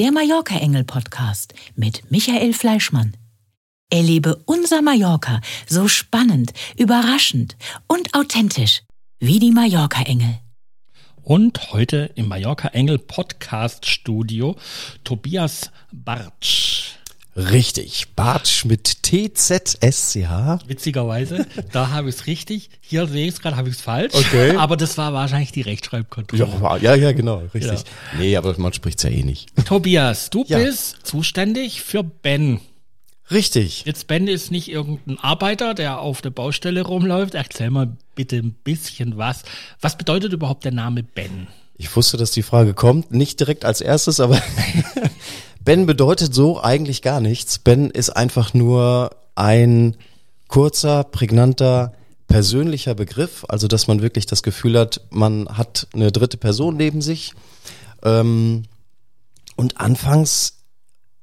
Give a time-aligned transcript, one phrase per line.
[0.00, 3.16] Der Mallorca Engel Podcast mit Michael Fleischmann.
[3.92, 8.82] Erlebe unser Mallorca so spannend, überraschend und authentisch
[9.20, 10.40] wie die Mallorca Engel.
[11.22, 14.56] Und heute im Mallorca Engel Podcast Studio
[15.04, 16.96] Tobias Bartsch.
[17.36, 20.68] Richtig, Bartsch mit TZSCH.
[20.68, 22.70] Witzigerweise, da habe ich es richtig.
[22.80, 24.14] Hier sehe ich es gerade, habe ich es falsch.
[24.14, 24.56] Okay.
[24.56, 26.80] Aber das war wahrscheinlich die Rechtschreibkontrolle.
[26.80, 27.80] Ja, ja, genau, richtig.
[27.80, 28.18] Ja.
[28.18, 29.50] Nee, aber man spricht's ja eh nicht.
[29.64, 30.58] Tobias, du ja.
[30.58, 32.60] bist zuständig für Ben.
[33.30, 33.84] Richtig.
[33.84, 37.34] Jetzt Ben ist nicht irgendein Arbeiter, der auf der Baustelle rumläuft.
[37.34, 39.42] Erzähl mal bitte ein bisschen was.
[39.80, 41.48] Was bedeutet überhaupt der Name Ben?
[41.76, 43.12] Ich wusste, dass die Frage kommt.
[43.12, 44.40] Nicht direkt als erstes, aber
[45.64, 47.58] Ben bedeutet so eigentlich gar nichts.
[47.58, 49.96] Ben ist einfach nur ein
[50.48, 51.94] kurzer, prägnanter,
[52.26, 53.44] persönlicher Begriff.
[53.48, 57.32] Also, dass man wirklich das Gefühl hat, man hat eine dritte Person neben sich.
[58.02, 58.64] Ähm,
[59.56, 60.58] und anfangs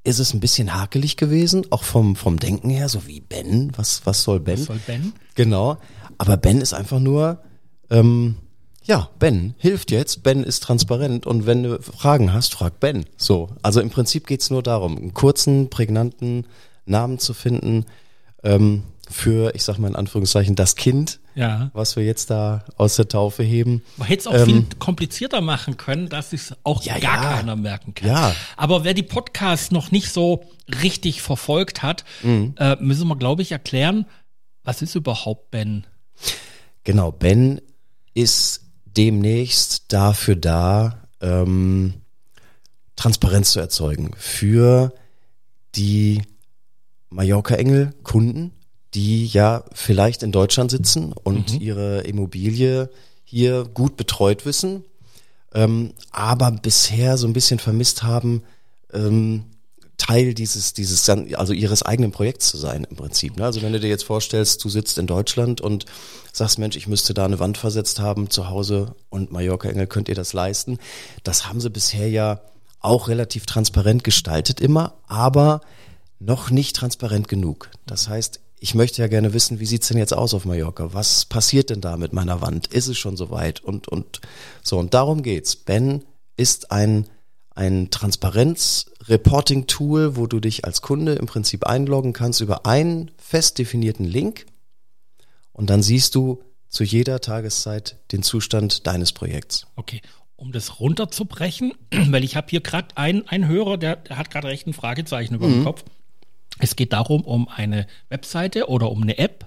[0.04, 3.72] ist es ein bisschen hakelig gewesen, auch vom, vom Denken her, so wie Ben.
[3.76, 4.58] Was, was soll Ben?
[4.58, 5.14] Was soll Ben?
[5.36, 5.78] Genau.
[6.18, 7.44] Aber Ben ist einfach nur,
[7.92, 8.38] ähm,
[8.84, 10.24] ja, Ben hilft jetzt.
[10.24, 13.06] Ben ist transparent und wenn du Fragen hast, frag Ben.
[13.18, 16.48] So, also im Prinzip geht's nur darum, einen kurzen, prägnanten
[16.86, 17.86] Namen zu finden
[18.44, 21.70] ähm, für, ich sag mal in Anführungszeichen, das Kind, ja.
[21.74, 23.84] was wir jetzt da aus der Taufe heben.
[23.98, 27.34] Man hätte es auch ähm, viel komplizierter machen können, dass es auch ja, gar ja.
[27.36, 28.08] keiner merken kann.
[28.08, 28.36] Ja.
[28.58, 30.46] Aber wer die Podcasts noch nicht so
[30.82, 32.56] richtig verfolgt hat, mhm.
[32.58, 34.06] äh, müssen wir, glaube ich, erklären,
[34.64, 35.86] was ist überhaupt Ben?
[36.84, 37.62] Genau, Ben
[38.14, 38.61] ist
[38.98, 41.94] demnächst dafür da, ähm,
[42.96, 44.94] Transparenz zu erzeugen für
[45.76, 46.22] die
[47.10, 48.52] Mallorca-Engel-Kunden,
[48.94, 51.62] die ja vielleicht in Deutschland sitzen und mhm.
[51.62, 52.90] ihre Immobilie
[53.24, 54.84] hier gut betreut wissen,
[55.54, 58.44] ähm, aber bisher so ein bisschen vermisst haben,
[58.94, 59.46] ähm,
[60.02, 63.38] Teil dieses, dieses, also ihres eigenen Projekts zu sein im Prinzip.
[63.38, 63.46] Ne?
[63.46, 65.86] Also wenn du dir jetzt vorstellst, du sitzt in Deutschland und
[66.34, 70.10] sagst, Mensch, ich müsste da eine Wand versetzt haben zu Hause und Mallorca Engel, könnt
[70.10, 70.80] ihr das leisten?
[71.24, 72.42] Das haben sie bisher ja
[72.80, 75.62] auch relativ transparent gestaltet immer, aber
[76.20, 77.70] noch nicht transparent genug.
[77.86, 80.96] Das heißt, ich möchte ja gerne wissen, wie sieht's denn jetzt aus auf Mallorca?
[80.96, 82.66] Was passiert denn da mit meiner Wand?
[82.74, 83.60] Ist es schon soweit?
[83.60, 84.20] Und, und
[84.64, 85.56] so, und darum geht's.
[85.56, 86.04] Ben
[86.38, 87.06] ist ein
[87.54, 94.06] ein Transparenz-Reporting-Tool, wo du dich als Kunde im Prinzip einloggen kannst über einen fest definierten
[94.06, 94.46] Link
[95.52, 99.68] und dann siehst du zu jeder Tageszeit den Zustand deines Projekts.
[99.76, 100.02] Okay.
[100.38, 104.48] Um das runterzubrechen, weil ich habe hier gerade einen, einen Hörer, der, der hat gerade
[104.48, 105.54] recht ein Fragezeichen über mhm.
[105.54, 105.84] dem Kopf.
[106.58, 109.46] Es geht darum, um eine Webseite oder um eine App.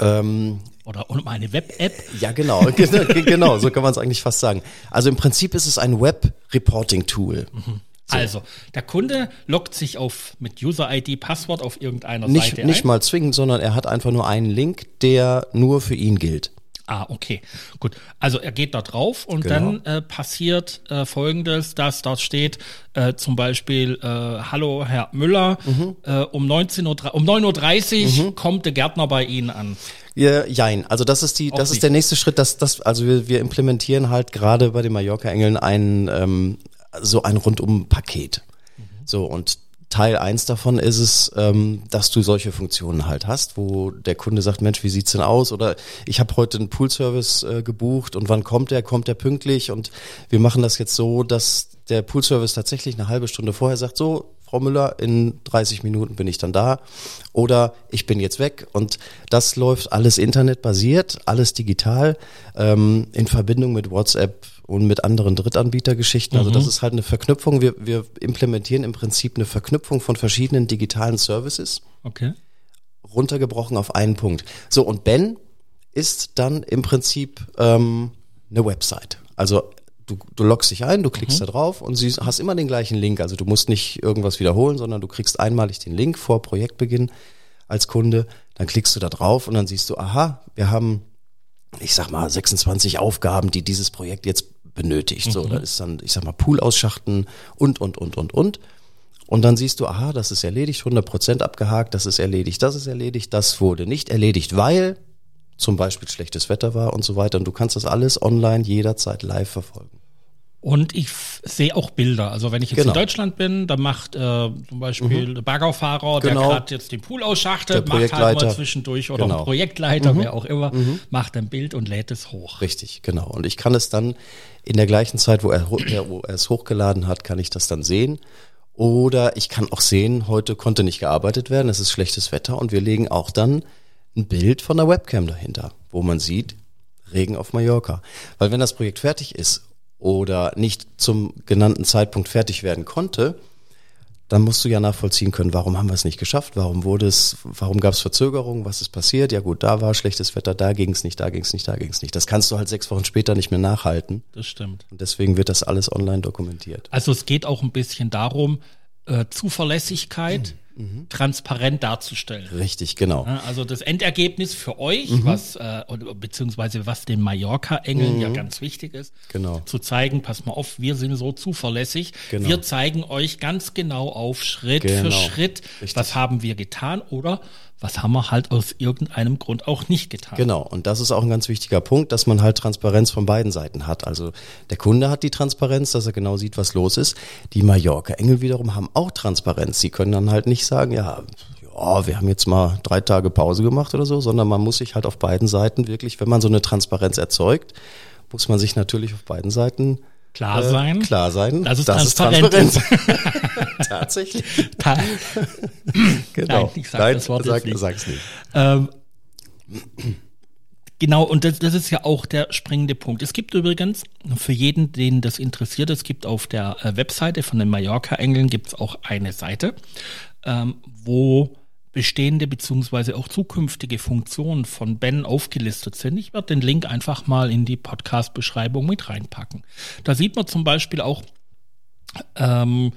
[0.00, 1.92] Ähm, oder um eine Web-App?
[2.20, 4.62] Ja, genau, genau, genau, so kann man es eigentlich fast sagen.
[4.90, 7.46] Also im Prinzip ist es ein Web-Reporting-Tool.
[7.52, 7.80] Mhm.
[8.06, 8.16] So.
[8.18, 8.42] Also,
[8.74, 12.88] der Kunde loggt sich auf mit User-ID, Passwort auf irgendeiner nicht, Seite Nicht ein.
[12.88, 16.50] mal zwingend, sondern er hat einfach nur einen Link, der nur für ihn gilt.
[16.86, 17.40] Ah, okay,
[17.80, 17.96] gut.
[18.20, 19.54] Also er geht da drauf und genau.
[19.54, 22.58] dann äh, passiert äh, Folgendes, dass dort steht
[22.92, 25.96] äh, zum Beispiel, äh, hallo Herr Müller, mhm.
[26.02, 28.34] äh, um 19 Uhr, um 9.30 Uhr mhm.
[28.34, 29.78] kommt der Gärtner bei Ihnen an.
[30.14, 30.86] Ja, jein.
[30.86, 34.10] Also das ist die, das ist der nächste Schritt, dass das, also wir, wir implementieren
[34.10, 36.58] halt gerade bei den Mallorca-Engeln ein ähm,
[37.00, 38.42] so ein Rundum-Paket.
[38.76, 38.82] Mhm.
[39.06, 39.58] So und
[39.94, 44.42] Teil eins davon ist es, ähm, dass du solche Funktionen halt hast, wo der Kunde
[44.42, 45.52] sagt, Mensch, wie sieht's denn aus?
[45.52, 48.82] Oder ich habe heute einen Poolservice äh, gebucht und wann kommt der?
[48.82, 49.70] Kommt der pünktlich?
[49.70, 49.92] Und
[50.30, 54.34] wir machen das jetzt so, dass der Poolservice tatsächlich eine halbe Stunde vorher sagt, so,
[54.44, 56.80] Frau Müller, in 30 Minuten bin ich dann da
[57.32, 58.98] oder ich bin jetzt weg und
[59.30, 62.16] das läuft alles internetbasiert, alles digital
[62.56, 66.38] ähm, in Verbindung mit WhatsApp und mit anderen Drittanbietergeschichten.
[66.38, 66.54] Also mhm.
[66.54, 67.60] das ist halt eine Verknüpfung.
[67.60, 71.82] Wir, wir implementieren im Prinzip eine Verknüpfung von verschiedenen digitalen Services.
[72.02, 72.32] Okay.
[73.14, 74.44] Runtergebrochen auf einen Punkt.
[74.70, 75.38] So und Ben
[75.92, 78.12] ist dann im Prinzip ähm,
[78.50, 79.18] eine Website.
[79.36, 79.70] Also
[80.06, 81.46] du, du loggst dich ein, du klickst mhm.
[81.46, 83.20] da drauf und sie hast immer den gleichen Link.
[83.20, 87.10] Also du musst nicht irgendwas wiederholen, sondern du kriegst einmalig den Link vor Projektbeginn
[87.68, 88.26] als Kunde.
[88.54, 91.02] Dann klickst du da drauf und dann siehst du, aha, wir haben,
[91.80, 95.26] ich sag mal, 26 Aufgaben, die dieses Projekt jetzt benötigt.
[95.26, 95.30] Mhm.
[95.32, 97.26] So, da ist dann, ich sag mal, Pool ausschachten
[97.56, 98.60] und, und, und, und, und.
[99.26, 102.74] Und dann siehst du, aha, das ist erledigt, 100 Prozent abgehakt, das ist erledigt, das
[102.74, 104.98] ist erledigt, das wurde nicht erledigt, weil
[105.56, 107.38] zum Beispiel schlechtes Wetter war und so weiter.
[107.38, 109.98] Und du kannst das alles online jederzeit live verfolgen.
[110.64, 111.08] Und ich
[111.42, 112.30] sehe auch Bilder.
[112.30, 112.94] Also wenn ich jetzt Genau.
[112.94, 116.48] in Deutschland bin, dann macht äh, zum Beispiel der Baggerfahrer, der Genau.
[116.48, 118.54] gerade jetzt den Pool ausschachtet, Der macht halt mal Projektleiter.
[118.54, 119.40] zwischendurch oder Genau.
[119.40, 120.72] ein Projektleiter, wer auch immer,
[121.10, 122.62] macht ein Bild und lädt es hoch.
[122.62, 123.26] Richtig, genau.
[123.26, 124.14] Und ich kann es dann
[124.62, 125.76] in der gleichen Zeit, wo er, wo
[126.20, 128.18] er es hochgeladen hat, kann ich das dann sehen.
[128.72, 132.72] Oder ich kann auch sehen, heute konnte nicht gearbeitet werden, es ist schlechtes Wetter und
[132.72, 133.66] wir legen auch dann
[134.16, 136.56] ein Bild von der Webcam dahinter, wo man sieht,
[137.12, 138.00] Regen auf Mallorca.
[138.38, 139.64] Weil wenn das Projekt fertig ist
[139.98, 143.38] oder nicht zum genannten Zeitpunkt fertig werden konnte,
[144.28, 147.36] dann musst du ja nachvollziehen können, warum haben wir es nicht geschafft, warum wurde es,
[147.44, 149.32] warum gab es Verzögerungen, was ist passiert?
[149.32, 151.76] Ja gut, da war schlechtes Wetter, da ging es nicht, da ging es nicht, da
[151.76, 152.16] ging es nicht.
[152.16, 154.22] Das kannst du halt sechs Wochen später nicht mehr nachhalten.
[154.32, 154.86] Das stimmt.
[154.90, 156.88] Und deswegen wird das alles online dokumentiert.
[156.90, 158.60] Also es geht auch ein bisschen darum,
[159.06, 161.06] äh, Zuverlässigkeit Mhm.
[161.08, 162.48] transparent darzustellen.
[162.48, 163.22] Richtig, genau.
[163.46, 165.24] Also das Endergebnis für euch, Mhm.
[165.24, 165.82] was äh,
[166.18, 169.60] beziehungsweise was den Mallorca-Engeln ja ganz wichtig ist, Genau.
[169.66, 172.12] zu zeigen, pass mal auf, wir sind so zuverlässig.
[172.30, 172.48] Genau.
[172.48, 175.02] Wir zeigen euch ganz genau auf Schritt Genau.
[175.04, 175.96] für Schritt, Richtig.
[175.96, 177.40] was haben wir getan oder
[177.80, 180.36] was haben wir halt aus irgendeinem Grund auch nicht getan.
[180.36, 183.52] Genau, und das ist auch ein ganz wichtiger Punkt, dass man halt Transparenz von beiden
[183.52, 184.06] Seiten hat.
[184.06, 184.32] Also
[184.70, 187.16] der Kunde hat die Transparenz, dass er genau sieht, was los ist.
[187.52, 189.80] Die Mallorca-Engel wiederum haben auch Transparenz.
[189.80, 191.22] Sie können dann halt nicht sagen, ja,
[191.76, 194.94] ja, wir haben jetzt mal drei Tage Pause gemacht oder so, sondern man muss sich
[194.94, 197.74] halt auf beiden Seiten wirklich, wenn man so eine Transparenz erzeugt,
[198.32, 199.98] muss man sich natürlich auf beiden Seiten
[200.34, 201.00] Klar äh, sein.
[201.02, 201.62] Klar sein.
[201.64, 203.88] Dass es das transparent ist Transparenz.
[203.88, 204.44] Tatsächlich.
[204.78, 204.98] Ta-
[206.32, 206.62] Genau.
[206.64, 207.78] Nein, ich sag das Wort sag, nicht.
[207.78, 208.20] sag's nicht.
[208.52, 208.88] Ähm,
[210.98, 213.22] genau, und das, das ist ja auch der springende Punkt.
[213.22, 214.02] Es gibt übrigens,
[214.36, 218.68] für jeden, den das interessiert, es gibt auf der äh, Webseite von den Mallorca-Engeln gibt
[218.68, 219.74] es auch eine Seite,
[220.44, 221.56] ähm, wo
[221.94, 226.18] bestehende beziehungsweise auch zukünftige Funktionen von Ben aufgelistet sind.
[226.18, 229.62] Ich werde den Link einfach mal in die Podcast-Beschreibung mit reinpacken.
[230.02, 231.22] Da sieht man zum Beispiel auch
[232.36, 232.92] ähm,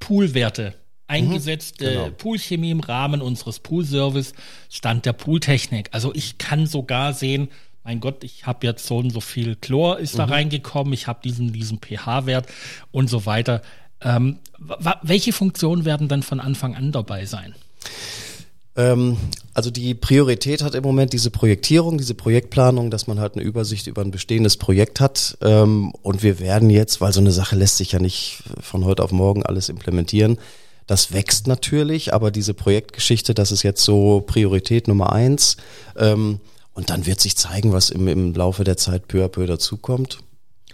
[0.00, 0.74] Poolwerte.
[1.06, 2.10] Eingesetzte genau.
[2.10, 4.32] Poolchemie im Rahmen unseres Poolservice,
[4.70, 5.90] Stand der Pooltechnik.
[5.92, 7.48] Also ich kann sogar sehen,
[7.84, 11.20] mein Gott, ich habe jetzt so und so viel Chlor ist da reingekommen, ich habe
[11.22, 12.46] diesen, diesen pH-Wert
[12.92, 13.60] und so weiter.
[14.00, 14.38] Ähm,
[15.02, 17.54] welche Funktionen werden dann von Anfang an dabei sein?
[18.74, 19.16] Ähm,
[19.54, 23.86] also die Priorität hat im Moment diese Projektierung, diese Projektplanung, dass man halt eine Übersicht
[23.86, 25.36] über ein bestehendes Projekt hat.
[25.42, 29.02] Ähm, und wir werden jetzt, weil so eine Sache lässt sich ja nicht von heute
[29.02, 30.38] auf morgen alles implementieren.
[30.86, 35.56] Das wächst natürlich, aber diese Projektgeschichte, das ist jetzt so Priorität Nummer eins.
[35.96, 36.40] Ähm,
[36.74, 40.18] und dann wird sich zeigen, was im, im Laufe der Zeit peu à peu dazukommt.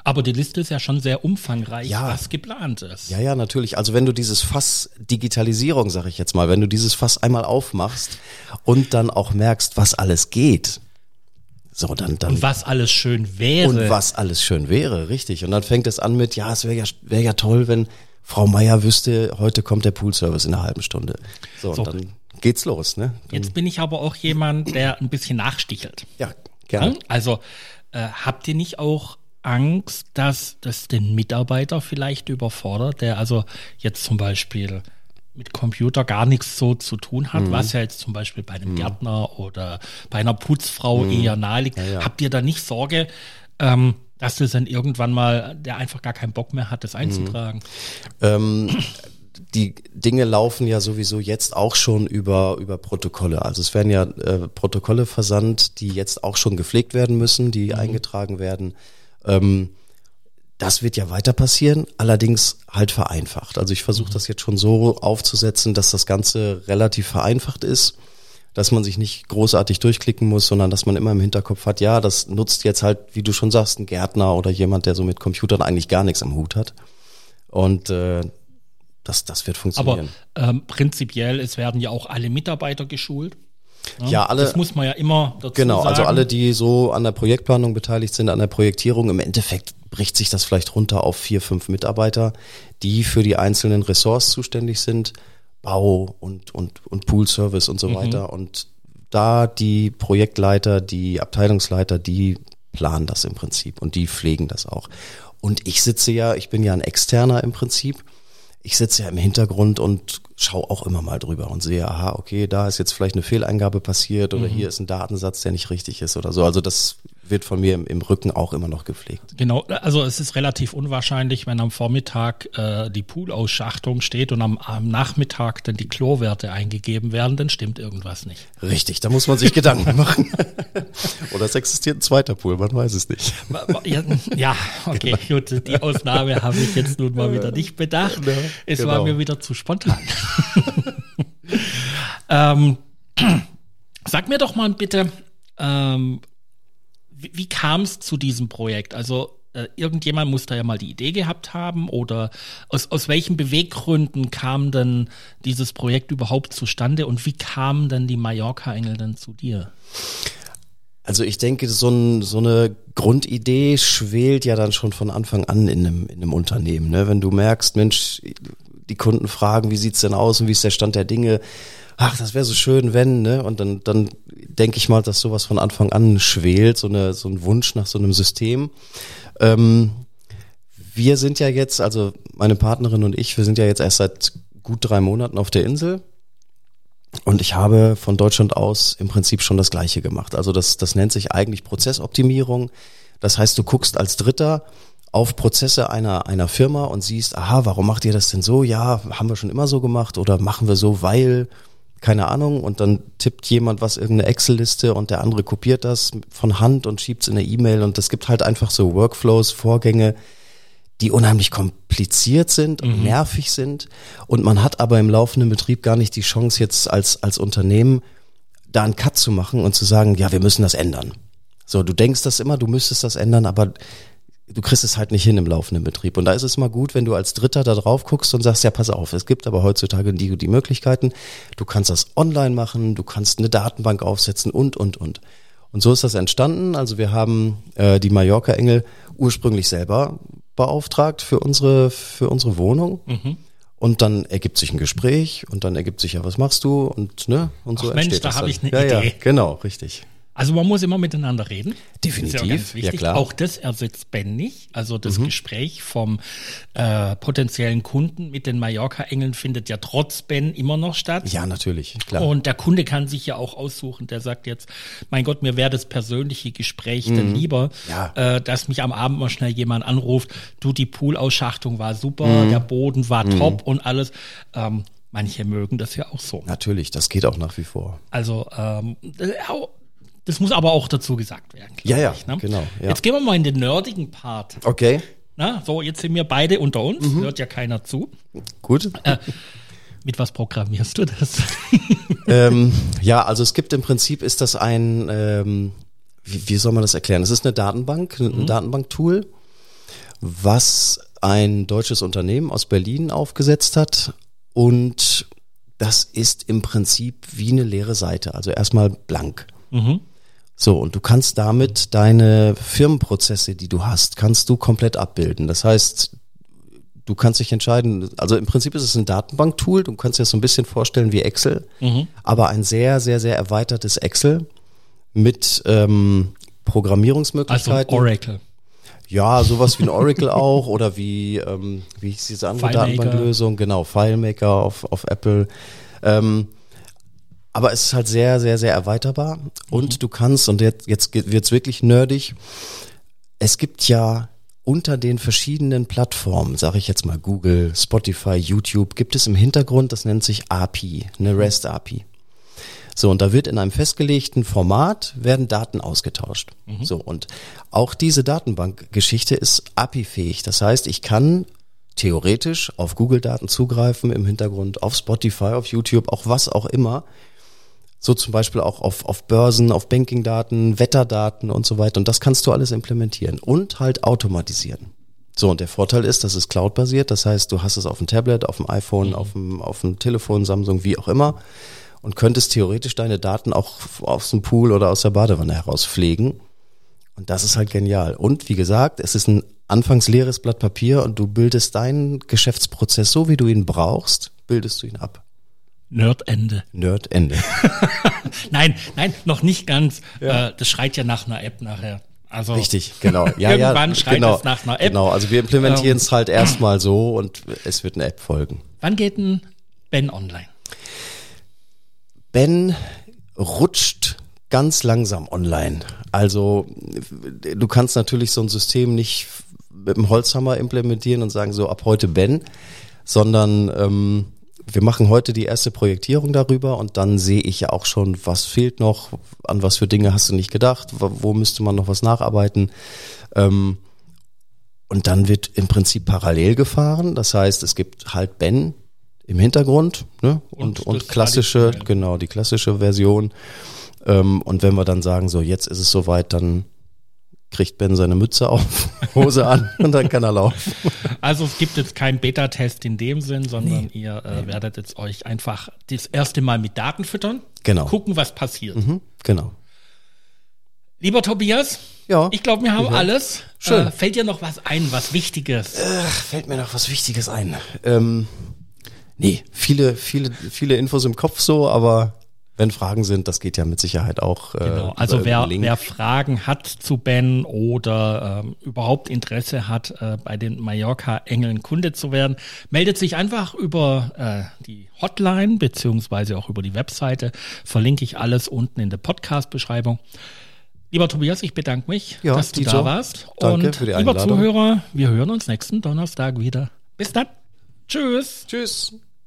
[0.08, 2.08] Aber die Liste ist ja schon sehr umfangreich, Ja.
[2.08, 3.10] was geplant ist.
[3.10, 3.76] Ja, ja, natürlich.
[3.76, 7.44] Also wenn du dieses Fass Digitalisierung, sag ich jetzt mal, wenn du dieses Fass einmal
[7.44, 8.18] aufmachst
[8.64, 10.80] und dann auch merkst, was alles geht,
[11.72, 13.68] so dann dann Und was alles schön wäre.
[13.68, 15.44] und was alles schön wäre, richtig.
[15.44, 17.86] Und dann fängt es an mit, ja, es wäre ja, wär ja toll, wenn
[18.22, 21.16] Frau Meier wüsste, heute kommt der Poolservice in einer halben Stunde.
[21.60, 21.82] So, So.
[21.82, 23.12] und dann geht's los, ne?
[23.30, 26.06] Dann, Jetzt bin ich aber auch jemand, der ein bisschen nachstichelt.
[26.18, 26.32] ja,
[26.66, 26.96] gerne.
[27.08, 27.40] Also
[27.92, 33.44] äh, habt ihr nicht auch Angst, dass das den Mitarbeiter vielleicht überfordert, der also
[33.78, 34.82] jetzt zum Beispiel
[35.34, 38.74] mit Computer gar nichts so zu tun hat, was ja jetzt zum Beispiel bei einem
[38.74, 39.78] Gärtner oder
[40.10, 41.78] bei einer Putzfrau eher naheliegt.
[42.00, 43.06] Habt ihr da nicht Sorge,
[43.60, 47.60] ähm, dass das dann irgendwann mal, der einfach gar keinen Bock mehr hat, das einzutragen?
[48.20, 48.68] Ähm,
[49.54, 53.44] die Dinge laufen ja sowieso jetzt auch schon über, über Protokolle.
[53.44, 57.74] Also es werden ja äh, Protokolle versandt, die jetzt auch schon gepflegt werden müssen, die
[57.74, 58.74] eingetragen werden.
[59.24, 59.70] Ähm,
[60.58, 63.58] das wird ja weiter passieren, allerdings halt vereinfacht.
[63.58, 67.96] Also ich versuche das jetzt schon so aufzusetzen, dass das Ganze relativ vereinfacht ist,
[68.54, 72.00] dass man sich nicht großartig durchklicken muss, sondern dass man immer im Hinterkopf hat, ja,
[72.00, 75.20] das nutzt jetzt halt, wie du schon sagst, ein Gärtner oder jemand, der so mit
[75.20, 76.74] Computern eigentlich gar nichts am Hut hat.
[77.46, 78.22] Und äh,
[79.04, 80.08] das, das wird Aber funktionieren.
[80.34, 83.36] ähm, prinzipiell, es werden ja auch alle Mitarbeiter geschult.
[84.06, 85.88] Ja, alle, Das muss man ja immer dazu Genau, sagen.
[85.88, 90.16] also alle, die so an der Projektplanung beteiligt sind, an der Projektierung, im Endeffekt bricht
[90.16, 92.32] sich das vielleicht runter auf vier, fünf Mitarbeiter,
[92.82, 95.12] die für die einzelnen Ressorts zuständig sind,
[95.62, 98.32] Bau und, und, und Poolservice und so weiter.
[98.32, 98.68] Und
[99.10, 102.38] da die Projektleiter, die Abteilungsleiter, die
[102.72, 104.88] planen das im Prinzip und die pflegen das auch.
[105.40, 108.04] Und ich sitze ja, ich bin ja ein Externer im Prinzip.
[108.62, 112.46] Ich sitze ja im Hintergrund und schaue auch immer mal drüber und sehe, aha, okay,
[112.46, 116.02] da ist jetzt vielleicht eine Fehleingabe passiert oder hier ist ein Datensatz, der nicht richtig
[116.02, 116.44] ist oder so.
[116.44, 116.96] Also das
[117.30, 119.36] wird von mir im, im, Rücken auch immer noch gepflegt.
[119.36, 124.58] Genau, also es ist relativ unwahrscheinlich, wenn am Vormittag äh, die Poolaussschachtung steht und am,
[124.58, 128.46] am, Nachmittag dann die Chlorwerte eingegeben werden, dann stimmt irgendwas nicht.
[128.62, 130.32] Richtig, da muss man sich Gedanken machen.
[131.32, 133.34] Oder es existiert ein zweiter Pool, man weiß es nicht.
[133.84, 134.02] Ja,
[134.36, 134.56] ja
[134.86, 135.40] okay, genau.
[135.40, 138.24] gut, die Ausnahme habe ich jetzt nun mal wieder nicht bedacht.
[138.26, 138.32] Ja,
[138.66, 138.92] es genau.
[138.92, 139.98] war mir wieder zu spontan.
[142.28, 142.78] ähm,
[144.06, 145.10] sag mir doch mal bitte,
[145.58, 146.20] ähm,
[147.18, 148.94] wie, wie kam es zu diesem Projekt?
[148.94, 152.30] Also äh, irgendjemand muss da ja mal die Idee gehabt haben oder
[152.68, 155.08] aus, aus welchen Beweggründen kam denn
[155.44, 159.72] dieses Projekt überhaupt zustande und wie kamen denn die Mallorca-Engel dann zu dir?
[161.02, 165.66] Also ich denke, so, ein, so eine Grundidee schwelt ja dann schon von Anfang an
[165.66, 166.90] in einem, in einem Unternehmen.
[166.90, 167.08] Ne?
[167.08, 168.20] Wenn du merkst, Mensch,
[168.90, 171.40] die Kunden fragen, wie sieht's denn aus und wie ist der Stand der Dinge,
[171.98, 173.42] ach, das wäre so schön, wenn, ne?
[173.42, 177.28] Und dann, dann denke ich mal, dass sowas von Anfang an schwelt, so, eine, so
[177.28, 178.70] ein Wunsch nach so einem System.
[179.40, 179.90] Ähm,
[180.94, 184.32] wir sind ja jetzt, also meine Partnerin und ich, wir sind ja jetzt erst seit
[184.62, 186.00] gut drei Monaten auf der Insel.
[187.24, 190.36] Und ich habe von Deutschland aus im Prinzip schon das Gleiche gemacht.
[190.36, 192.70] Also das, das nennt sich eigentlich Prozessoptimierung.
[193.18, 194.64] Das heißt, du guckst als Dritter
[195.10, 198.62] auf Prozesse einer, einer Firma und siehst, aha, warum macht ihr das denn so?
[198.62, 201.48] Ja, haben wir schon immer so gemacht oder machen wir so, weil
[202.00, 206.60] keine Ahnung, und dann tippt jemand was irgendeine Excel-Liste und der andere kopiert das von
[206.60, 210.14] Hand und schiebt es in eine E-Mail und es gibt halt einfach so Workflows, Vorgänge,
[211.00, 213.04] die unheimlich kompliziert sind und mhm.
[213.04, 213.88] nervig sind
[214.26, 218.02] und man hat aber im laufenden Betrieb gar nicht die Chance jetzt als, als Unternehmen
[218.70, 221.12] da einen Cut zu machen und zu sagen, ja, wir müssen das ändern.
[221.64, 223.72] So, du denkst das immer, du müsstest das ändern, aber
[224.52, 226.16] du kriegst es halt nicht hin im laufenden Betrieb.
[226.16, 228.64] Und da ist es mal gut, wenn du als Dritter da drauf guckst und sagst,
[228.64, 231.12] ja, pass auf, es gibt aber heutzutage die, die Möglichkeiten.
[231.56, 235.20] Du kannst das online machen, du kannst eine Datenbank aufsetzen und, und, und.
[235.70, 236.76] Und so ist das entstanden.
[236.76, 238.84] Also wir haben äh, die Mallorca-Engel
[239.16, 240.18] ursprünglich selber
[240.56, 243.00] beauftragt für unsere, für unsere Wohnung.
[243.06, 243.36] Mhm.
[243.76, 247.28] Und dann ergibt sich ein Gespräch und dann ergibt sich ja, was machst du und
[247.28, 249.08] ne und so Ach Mensch, da habe ich eine ja, Idee.
[249.08, 250.04] Ja, genau, richtig.
[250.38, 251.74] Also man muss immer miteinander reden.
[252.04, 253.16] Definitiv, ja, ja, klar.
[253.16, 254.68] Auch das ersetzt Ben nicht.
[254.72, 255.24] Also das mhm.
[255.24, 256.20] Gespräch vom
[256.74, 261.28] äh, potenziellen Kunden mit den Mallorca-Engeln findet ja trotz Ben immer noch statt.
[261.32, 262.22] Ja, natürlich, klar.
[262.22, 264.06] Und der Kunde kann sich ja auch aussuchen.
[264.06, 264.68] Der sagt jetzt,
[265.10, 267.16] mein Gott, mir wäre das persönliche Gespräch mhm.
[267.16, 268.12] denn lieber, ja.
[268.14, 270.30] äh, dass mich am Abend mal schnell jemand anruft,
[270.60, 272.50] du, die Poolaussschachtung war super, mhm.
[272.50, 273.38] der Boden war mhm.
[273.38, 274.12] top und alles.
[274.54, 276.42] Ähm, Manche mögen das ja auch so.
[276.44, 277.98] Natürlich, das geht auch nach wie vor.
[278.10, 279.30] Also ähm, äh,
[280.28, 281.72] das muss aber auch dazu gesagt werden.
[281.84, 282.36] Ja, ja, ich, ne?
[282.36, 282.62] genau.
[282.82, 282.90] Ja.
[282.90, 284.58] Jetzt gehen wir mal in den nerdigen Part.
[284.62, 285.00] Okay.
[285.36, 287.22] Na, so, jetzt sind wir beide unter uns, mhm.
[287.22, 288.10] hört ja keiner zu.
[288.60, 288.90] Gut.
[289.04, 289.16] Äh,
[290.04, 291.38] mit was programmierst du das?
[292.26, 295.72] ähm, ja, also es gibt im Prinzip, ist das ein, ähm,
[296.24, 297.22] wie, wie soll man das erklären?
[297.22, 298.46] Es ist eine Datenbank, ein mhm.
[298.46, 299.26] Datenbanktool,
[300.20, 304.12] was ein deutsches Unternehmen aus Berlin aufgesetzt hat
[304.52, 305.26] und
[305.78, 309.46] das ist im Prinzip wie eine leere Seite, also erstmal blank.
[309.70, 310.00] Mhm.
[310.60, 315.46] So, und du kannst damit deine Firmenprozesse, die du hast, kannst du komplett abbilden.
[315.46, 316.10] Das heißt,
[317.06, 320.30] du kannst dich entscheiden, also im Prinzip ist es ein Datenbanktool, du kannst dir das
[320.30, 322.08] so ein bisschen vorstellen wie Excel, mhm.
[322.24, 324.46] aber ein sehr, sehr, sehr erweitertes Excel
[325.14, 326.34] mit ähm,
[326.64, 327.94] Programmierungsmöglichkeiten.
[327.94, 328.40] Also Oracle.
[329.06, 333.56] Ja, sowas wie ein Oracle auch oder wie, ähm, wie hieß diese andere Datenbanklösung?
[333.56, 335.46] Genau, FileMaker auf, auf Apple.
[336.02, 336.48] Ähm,
[337.52, 339.38] aber es ist halt sehr, sehr, sehr erweiterbar.
[339.70, 339.98] Und mhm.
[339.98, 342.34] du kannst, und jetzt, jetzt wird's wirklich nerdig,
[343.38, 344.28] es gibt ja
[344.64, 349.92] unter den verschiedenen Plattformen, sage ich jetzt mal Google, Spotify, YouTube, gibt es im Hintergrund,
[349.92, 351.40] das nennt sich API, eine mhm.
[351.40, 352.04] REST API.
[352.94, 356.50] So, und da wird in einem festgelegten Format werden Daten ausgetauscht.
[356.66, 356.84] Mhm.
[356.84, 357.28] So, und
[357.70, 360.42] auch diese Datenbankgeschichte ist API-fähig.
[360.42, 361.46] Das heißt, ich kann
[361.94, 367.04] theoretisch auf Google-Daten zugreifen im Hintergrund, auf Spotify, auf YouTube, auch was auch immer
[367.98, 371.98] so zum Beispiel auch auf, auf Börsen, auf Bankingdaten, Wetterdaten und so weiter.
[371.98, 374.92] Und das kannst du alles implementieren und halt automatisieren.
[375.36, 377.10] So, und der Vorteil ist, das ist cloud-basiert.
[377.10, 379.14] Das heißt, du hast es auf dem Tablet, auf dem iPhone, mhm.
[379.14, 381.36] auf, dem, auf dem Telefon, Samsung, wie auch immer.
[382.02, 386.40] Und könntest theoretisch deine Daten auch aus dem Pool oder aus der Badewanne heraus pflegen.
[387.16, 388.14] Und das ist halt genial.
[388.14, 393.12] Und wie gesagt, es ist ein anfangs leeres Blatt Papier und du bildest deinen Geschäftsprozess
[393.12, 395.24] so, wie du ihn brauchst, bildest du ihn ab.
[395.90, 396.64] Nerdende.
[396.72, 397.36] Nerdende.
[398.50, 400.02] nein, nein, noch nicht ganz.
[400.20, 400.48] Ja.
[400.48, 402.02] Äh, das schreit ja nach einer App nachher.
[402.28, 403.26] Also Richtig, genau.
[403.38, 404.88] Ja, irgendwann ja, schreit genau, es nach einer App.
[404.88, 408.60] Genau, also wir implementieren es ähm, halt erstmal so und es wird eine App folgen.
[408.80, 409.40] Wann geht denn
[409.90, 410.46] Ben online?
[412.32, 412.76] Ben
[413.38, 414.16] rutscht
[414.50, 415.80] ganz langsam online.
[416.12, 416.66] Also
[417.40, 419.26] du kannst natürlich so ein System nicht
[419.70, 422.42] mit dem Holzhammer implementieren und sagen so ab heute Ben,
[423.04, 424.26] sondern ähm,
[424.70, 428.44] wir machen heute die erste Projektierung darüber und dann sehe ich ja auch schon, was
[428.44, 429.10] fehlt noch,
[429.44, 432.70] an was für Dinge hast du nicht gedacht, wo müsste man noch was nacharbeiten.
[433.34, 433.78] Ähm,
[434.88, 437.14] und dann wird im Prinzip parallel gefahren.
[437.14, 438.74] Das heißt, es gibt halt Ben
[439.26, 440.40] im Hintergrund ne?
[440.50, 443.32] und, und, und klassische, genau, die klassische Version.
[444.06, 446.64] Ähm, und wenn wir dann sagen, so jetzt ist es soweit, dann
[447.50, 450.72] kriegt Ben seine Mütze auf, Hose an und dann kann er laufen.
[451.20, 454.00] Also es gibt jetzt keinen Beta-Test in dem Sinn, sondern nee.
[454.00, 457.42] ihr äh, werdet jetzt euch einfach das erste Mal mit Daten füttern.
[457.64, 457.86] Genau.
[457.86, 458.76] Gucken, was passiert.
[458.76, 459.52] Mhm, genau.
[461.00, 461.78] Lieber Tobias,
[462.08, 462.90] ja, ich glaube, wir haben ja.
[462.92, 463.42] alles.
[463.58, 463.86] Schön.
[463.86, 465.76] Äh, fällt dir noch was ein, was Wichtiges?
[465.80, 467.54] Ach, fällt mir noch was Wichtiges ein.
[467.84, 468.26] Ähm,
[469.16, 472.18] nee, viele, viele, viele Infos im Kopf so, aber
[472.58, 474.54] wenn Fragen sind, das geht ja mit Sicherheit auch.
[474.54, 474.92] Äh, genau.
[474.96, 480.60] Also wer, wer Fragen hat zu Ben oder ähm, überhaupt Interesse hat, äh, bei den
[480.60, 482.36] Mallorca-Engeln Kunde zu werden,
[482.70, 487.32] meldet sich einfach über äh, die Hotline beziehungsweise auch über die Webseite.
[487.64, 490.00] Verlinke ich alles unten in der Podcast-Beschreibung.
[490.90, 493.28] Lieber Tobias, ich bedanke mich, ja, dass du Dito, da warst.
[493.38, 494.16] Danke Und für die lieber.
[494.18, 496.70] Zuhörer, wir hören uns nächsten Donnerstag wieder.
[496.96, 497.26] Bis dann.
[497.86, 498.46] Tschüss.
[498.48, 498.94] Tschüss.